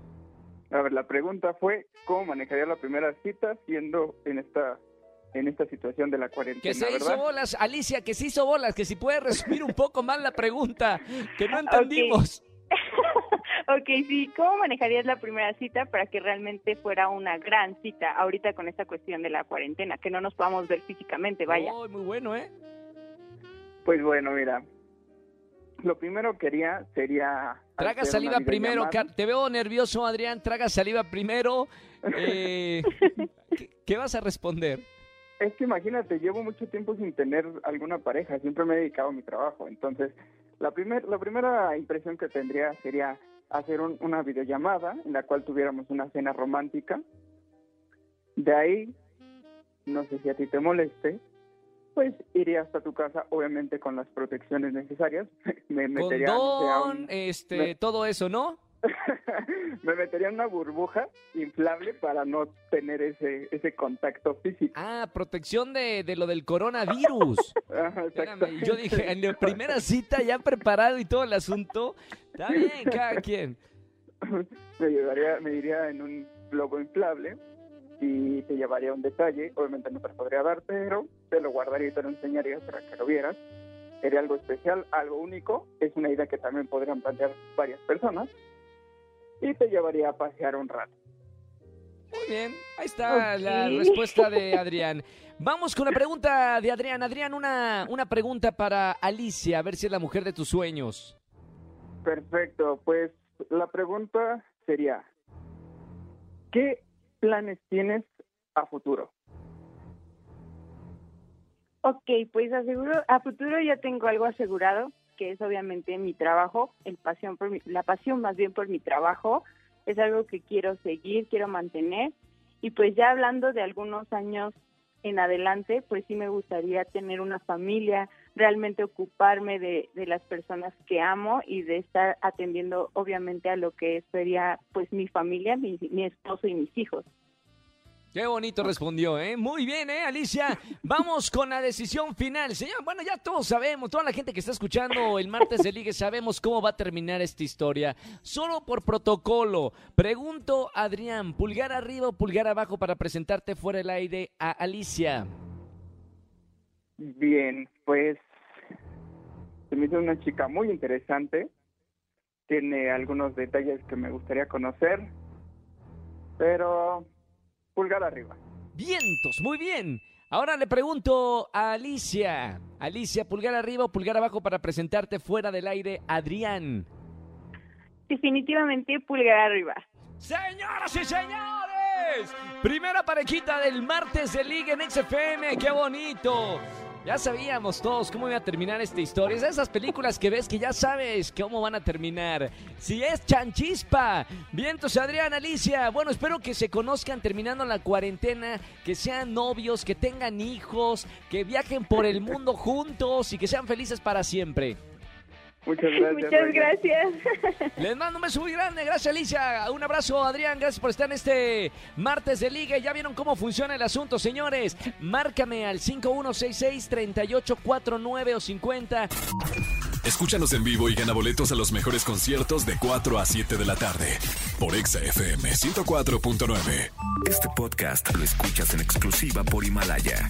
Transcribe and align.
A 0.72 0.82
ver, 0.82 0.92
la 0.92 1.08
pregunta 1.08 1.54
fue, 1.54 1.86
¿cómo 2.06 2.26
manejaría 2.26 2.66
la 2.66 2.76
primera 2.76 3.14
cita 3.24 3.56
siendo 3.66 4.16
en 4.26 4.40
esta 4.40 4.78
en 5.34 5.48
esta 5.48 5.66
situación 5.68 6.10
de 6.10 6.18
la 6.18 6.30
cuarentena, 6.30 6.62
Que 6.64 6.74
se 6.74 6.86
verdad? 6.86 7.00
hizo 7.14 7.18
bolas, 7.18 7.56
Alicia, 7.60 8.02
que 8.02 8.14
se 8.14 8.28
hizo 8.28 8.46
bolas, 8.46 8.74
que 8.74 8.86
si 8.86 8.96
puedes 8.96 9.22
resumir 9.22 9.62
un 9.64 9.74
poco 9.74 10.02
más 10.02 10.20
la 10.22 10.32
pregunta, 10.32 11.00
que 11.38 11.48
no 11.48 11.60
entendimos. 11.60 12.42
Ok, 13.68 13.86
sí, 14.08 14.32
¿cómo 14.36 14.58
manejarías 14.58 15.06
la 15.06 15.18
primera 15.18 15.54
cita 15.54 15.86
para 15.86 16.06
que 16.08 16.20
realmente 16.20 16.76
fuera 16.76 17.10
una 17.10 17.38
gran 17.38 17.76
cita 17.82 18.12
ahorita 18.12 18.54
con 18.54 18.68
esta 18.68 18.86
cuestión 18.86 19.22
de 19.22 19.30
la 19.30 19.44
cuarentena, 19.44 19.98
que 19.98 20.10
no 20.10 20.22
nos 20.22 20.34
podamos 20.34 20.68
ver 20.68 20.82
físicamente, 20.82 21.46
vaya? 21.46 21.72
Ay, 21.72 21.90
muy 21.90 22.04
bueno, 22.04 22.36
¿eh? 22.36 22.50
Pues 23.86 24.02
bueno, 24.02 24.32
mira, 24.32 24.64
lo 25.84 25.98
primero 25.98 26.38
que 26.38 26.48
haría 26.48 26.86
sería... 26.94 27.56
Traga 27.78 28.06
saliva 28.06 28.40
primero, 28.40 28.90
te 29.16 29.26
veo 29.26 29.50
nervioso, 29.50 30.06
Adrián. 30.06 30.42
Traga 30.42 30.70
saliva 30.70 31.04
primero. 31.04 31.68
Eh, 32.16 32.84
¿qué, 33.58 33.70
qué 33.86 33.98
vas 33.98 34.14
a 34.14 34.22
responder? 34.22 34.80
Es 35.40 35.54
que 35.56 35.66
imagínate, 35.66 36.20
llevo 36.20 36.44
mucho 36.44 36.68
tiempo 36.68 36.96
sin 36.96 37.12
tener 37.12 37.46
alguna 37.64 37.98
pareja, 37.98 38.40
siempre 38.40 38.66
me 38.66 38.76
he 38.76 38.78
dedicado 38.78 39.10
a 39.10 39.12
mi 39.12 39.24
trabajo, 39.24 39.68
entonces 39.68 40.14
la, 40.60 40.72
primer, 40.72 41.04
la 41.06 41.18
primera 41.18 41.76
impresión 41.76 42.18
que 42.18 42.30
tendría 42.30 42.74
sería 42.82 43.20
hacer 43.50 43.82
un- 43.82 43.98
una 44.02 44.22
videollamada 44.24 44.96
en 45.06 45.14
la 45.14 45.24
cual 45.24 45.44
tuviéramos 45.44 45.90
una 45.90 46.10
cena 46.10 46.34
romántica. 46.34 47.02
De 48.36 48.54
ahí, 48.54 48.96
no 49.86 50.04
sé 50.06 50.20
si 50.20 50.30
a 50.30 50.36
ti 50.36 50.48
te 50.48 50.60
moleste, 50.60 51.20
pues 51.94 52.14
iría 52.34 52.62
hasta 52.62 52.82
tu 52.82 52.94
casa, 52.94 53.26
obviamente 53.30 53.80
con 53.80 53.96
las 53.96 54.08
protecciones 54.08 54.74
necesarias. 54.74 55.28
me 55.70 55.88
metería, 55.88 56.28
no 56.28 56.60
sé, 56.60 56.68
a 56.70 56.80
Condón, 56.80 56.98
un- 57.04 57.06
este, 57.10 57.58
me- 57.58 57.76
todo 57.76 58.06
eso, 58.06 58.30
¿no? 58.30 58.58
me 59.84 59.96
metería 59.96 60.28
en 60.28 60.36
una 60.36 60.46
burbuja 60.46 61.08
inflable 61.34 61.94
para 61.94 62.26
no 62.26 62.48
tener 62.70 63.02
ese, 63.02 63.48
ese 63.52 63.74
contacto 63.74 64.36
físico. 64.36 64.74
Ah, 64.76 65.10
protección 65.14 65.74
de, 65.74 66.04
de 66.04 66.16
lo 66.16 66.28
del 66.28 66.46
coronavirus. 66.46 67.54
Ajá, 67.70 68.06
Espérame, 68.06 68.64
yo 68.64 68.76
dije, 68.76 69.12
en 69.12 69.22
la 69.22 69.34
primera 69.34 69.80
cita 69.80 70.22
ya 70.22 70.40
preparado 70.40 71.00
y 71.00 71.06
todo 71.06 71.24
el 71.24 71.34
asunto. 71.34 71.96
Está 72.34 72.50
bien, 72.52 72.84
cada 72.92 73.22
quien. 73.22 73.58
me 74.80 74.90
llevaría, 74.90 75.40
me 75.40 75.54
iría 75.54 75.90
en 75.90 76.02
un 76.02 76.28
globo 76.52 76.80
inflable 76.80 77.38
y 78.00 78.44
te 78.44 78.56
llevaría 78.56 78.94
un 78.94 79.02
detalle, 79.02 79.52
obviamente 79.56 79.90
no 79.90 80.00
te 80.00 80.10
lo 80.10 80.14
podría 80.16 80.44
dar, 80.44 80.62
pero 80.62 81.08
te 81.30 81.42
lo 81.42 81.50
guardaría 81.50 81.88
y 81.88 81.92
te 81.92 82.04
lo 82.04 82.10
enseñaría 82.10 82.60
para 82.60 82.88
que 82.88 82.96
lo 82.96 83.06
vieras. 83.06 83.36
Sería 84.02 84.20
algo 84.20 84.36
especial, 84.36 84.86
algo 84.92 85.18
único, 85.18 85.68
es 85.80 85.92
una 85.96 86.10
idea 86.12 86.28
que 86.28 86.38
también 86.38 86.68
podrían 86.68 87.02
plantear 87.02 87.32
varias 87.56 87.80
personas 87.82 88.30
y 89.42 89.54
te 89.54 89.68
llevaría 89.68 90.10
a 90.10 90.14
pasear 90.14 90.56
un 90.56 90.68
rato. 90.68 90.92
Muy 92.12 92.28
bien, 92.30 92.52
ahí 92.78 92.86
está 92.86 93.38
la 93.38 93.70
respuesta 93.70 94.30
de 94.30 94.58
Adrián. 94.58 95.04
Vamos 95.40 95.76
con 95.76 95.86
la 95.86 95.92
pregunta 95.92 96.60
de 96.62 96.72
Adrián. 96.72 97.04
Adrián, 97.04 97.34
una, 97.34 97.86
una 97.90 98.06
pregunta 98.06 98.52
para 98.52 98.92
Alicia, 98.92 99.60
a 99.60 99.62
ver 99.62 99.76
si 99.76 99.86
es 99.86 99.92
la 99.92 100.00
mujer 100.00 100.24
de 100.24 100.34
tus 100.34 100.50
sueños. 100.50 101.18
Perfecto, 102.04 102.82
pues 102.84 103.12
la 103.50 103.68
pregunta 103.68 104.44
sería, 104.66 105.04
¿qué 106.52 106.84
planes 107.20 107.60
tienes 107.70 108.04
a 108.56 108.66
futuro? 108.66 109.12
Ok, 111.82 112.10
pues 112.32 112.52
aseguro, 112.52 112.94
a 113.08 113.20
futuro 113.20 113.62
ya 113.62 113.78
tengo 113.78 114.08
algo 114.08 114.26
asegurado, 114.26 114.92
que 115.18 115.32
es 115.32 115.42
obviamente 115.42 115.98
mi 115.98 116.14
trabajo, 116.14 116.74
el 116.86 116.96
pasión 116.98 117.36
por 117.36 117.50
mi- 117.50 117.62
la 117.66 117.84
pasión 117.84 118.22
más 118.22 118.36
bien 118.36 118.54
por 118.54 118.70
mi 118.70 118.80
trabajo, 118.80 119.44
es 119.86 119.98
algo 120.00 120.26
que 120.26 120.42
quiero 120.42 120.76
seguir, 120.78 121.28
quiero 121.28 121.48
mantener, 121.48 122.12
y 122.62 122.72
pues 122.72 122.96
ya 122.96 123.12
hablando 123.12 123.54
de 123.54 123.62
algunos 123.62 124.12
años 124.14 124.54
en 125.04 125.20
adelante, 125.20 125.84
pues 125.88 126.04
sí 126.08 126.16
me 126.16 126.30
gustaría 126.30 126.84
tener 126.86 127.22
una 127.22 127.40
familia, 127.40 128.10
realmente 128.36 128.84
ocuparme 128.84 129.60
de, 129.60 129.90
las 129.96 130.22
personas 130.24 130.74
que 130.86 131.02
amo 131.02 131.42
y 131.46 131.64
de 131.64 131.78
estar 131.78 132.18
atendiendo 132.22 132.90
obviamente 132.94 133.50
a 133.50 133.56
lo 133.56 133.72
que 133.72 134.04
sería 134.12 134.60
pues 134.74 134.92
mi 134.92 135.08
familia, 135.08 135.56
mi, 135.56 135.78
mi 135.92 136.06
esposo 136.06 136.48
y 136.48 136.54
mis 136.54 136.78
hijos. 136.78 137.06
Qué 138.18 138.26
bonito 138.26 138.64
respondió, 138.64 139.20
¿eh? 139.20 139.38
Muy 139.38 139.64
bien, 139.64 139.92
¿eh, 139.92 140.02
Alicia? 140.02 140.58
Vamos 140.82 141.30
con 141.30 141.52
la 141.52 141.62
decisión 141.62 142.16
final. 142.16 142.56
Señor, 142.56 142.84
bueno, 142.84 143.04
ya 143.04 143.16
todos 143.20 143.46
sabemos, 143.46 143.92
toda 143.92 144.04
la 144.04 144.12
gente 144.12 144.34
que 144.34 144.40
está 144.40 144.54
escuchando 144.54 145.20
el 145.20 145.28
martes 145.28 145.62
de 145.62 145.72
Ligue, 145.72 145.94
sabemos 145.94 146.42
cómo 146.42 146.60
va 146.60 146.72
a 146.72 146.76
terminar 146.76 147.22
esta 147.22 147.44
historia. 147.44 147.96
Solo 148.24 148.66
por 148.66 148.84
protocolo. 148.84 149.72
Pregunto, 149.94 150.72
Adrián, 150.74 151.34
pulgar 151.38 151.72
arriba 151.72 152.08
o 152.08 152.12
pulgar 152.12 152.48
abajo 152.48 152.80
para 152.80 152.96
presentarte 152.96 153.54
fuera 153.54 153.78
del 153.78 153.92
aire 153.92 154.32
a 154.40 154.50
Alicia. 154.50 155.28
Bien, 156.98 157.70
pues 157.86 158.18
se 159.70 159.76
me 159.76 159.86
hizo 159.86 160.00
una 160.00 160.20
chica 160.22 160.48
muy 160.48 160.72
interesante, 160.72 161.50
tiene 162.48 162.90
algunos 162.90 163.36
detalles 163.36 163.80
que 163.84 163.96
me 163.96 164.10
gustaría 164.10 164.48
conocer, 164.48 165.08
pero 166.40 167.06
pulgar 167.78 168.04
arriba. 168.04 168.36
Vientos, 168.74 169.40
muy 169.40 169.60
bien. 169.60 170.02
Ahora 170.32 170.58
le 170.58 170.66
pregunto 170.66 171.48
a 171.54 171.74
Alicia. 171.74 172.60
Alicia, 172.80 173.24
pulgar 173.24 173.54
arriba 173.54 173.86
o 173.86 173.92
pulgar 173.92 174.18
abajo 174.18 174.42
para 174.42 174.58
presentarte 174.58 175.20
fuera 175.20 175.52
del 175.52 175.68
aire, 175.68 176.02
Adrián. 176.08 176.88
Definitivamente 178.10 179.00
pulgar 179.02 179.52
arriba. 179.52 179.76
Señoras 180.18 180.96
y 180.96 181.06
señores, 181.06 182.36
primera 182.64 183.04
parejita 183.04 183.60
del 183.60 183.84
martes 183.84 184.34
de 184.34 184.44
Liga 184.44 184.74
en 184.74 184.90
XFM, 184.90 185.56
qué 185.60 185.70
bonito. 185.70 186.60
Ya 187.08 187.18
sabíamos 187.18 187.82
todos 187.82 188.12
cómo 188.12 188.28
iba 188.28 188.36
a 188.36 188.44
terminar 188.44 188.82
esta 188.82 189.00
historia. 189.00 189.34
Es 189.34 189.42
de 189.42 189.48
esas 189.48 189.70
películas 189.70 190.20
que 190.20 190.30
ves 190.30 190.46
que 190.46 190.60
ya 190.60 190.74
sabes 190.74 191.32
cómo 191.32 191.62
van 191.62 191.76
a 191.76 191.82
terminar. 191.82 192.52
Si 192.78 193.02
es 193.02 193.26
Chanchispa, 193.26 194.28
vientos 194.52 194.98
Adrián, 194.98 195.34
Alicia. 195.34 195.90
Bueno, 195.90 196.12
espero 196.12 196.38
que 196.40 196.54
se 196.54 196.68
conozcan 196.68 197.22
terminando 197.22 197.64
la 197.64 197.80
cuarentena, 197.80 198.60
que 198.84 198.94
sean 198.94 199.34
novios, 199.34 199.86
que 199.86 199.96
tengan 199.96 200.42
hijos, 200.42 201.08
que 201.30 201.46
viajen 201.46 201.86
por 201.86 202.06
el 202.06 202.20
mundo 202.20 202.54
juntos 202.56 203.32
y 203.32 203.38
que 203.38 203.48
sean 203.48 203.68
felices 203.68 204.02
para 204.02 204.22
siempre. 204.22 204.76
Muchas 205.68 205.92
gracias. 206.00 206.32
Muchas 206.32 206.54
gracias. 206.54 207.08
Les 207.78 207.96
mando 207.96 208.18
un 208.18 208.24
beso 208.24 208.42
muy 208.42 208.52
grande. 208.54 208.84
Gracias, 208.86 209.14
Alicia. 209.14 209.70
Un 209.72 209.84
abrazo, 209.84 210.24
Adrián. 210.24 210.58
Gracias 210.60 210.80
por 210.80 210.90
estar 210.90 211.06
en 211.08 211.12
este 211.12 211.72
martes 211.98 212.40
de 212.40 212.50
liga. 212.50 212.78
Ya 212.78 212.94
vieron 212.94 213.14
cómo 213.14 213.36
funciona 213.36 213.76
el 213.76 213.82
asunto, 213.82 214.18
señores. 214.18 214.78
Márcame 215.00 215.66
al 215.68 215.80
5166-3849 215.80 218.36
o 218.36 218.40
50. 218.40 219.10
Escúchanos 220.06 220.54
en 220.54 220.64
vivo 220.64 220.88
y 220.90 220.96
gana 220.96 221.12
boletos 221.12 221.52
a 221.52 221.56
los 221.56 221.74
mejores 221.74 222.06
conciertos 222.06 222.66
de 222.66 222.78
4 222.80 223.20
a 223.20 223.26
7 223.26 223.58
de 223.58 223.66
la 223.66 223.76
tarde 223.76 224.18
por 224.58 224.74
Exa 224.74 225.00
FM 225.00 225.50
104.9. 225.52 226.92
Este 227.30 227.50
podcast 227.56 228.16
lo 228.16 228.24
escuchas 228.24 228.74
en 228.74 228.80
exclusiva 228.80 229.44
por 229.44 229.66
Himalaya. 229.66 230.30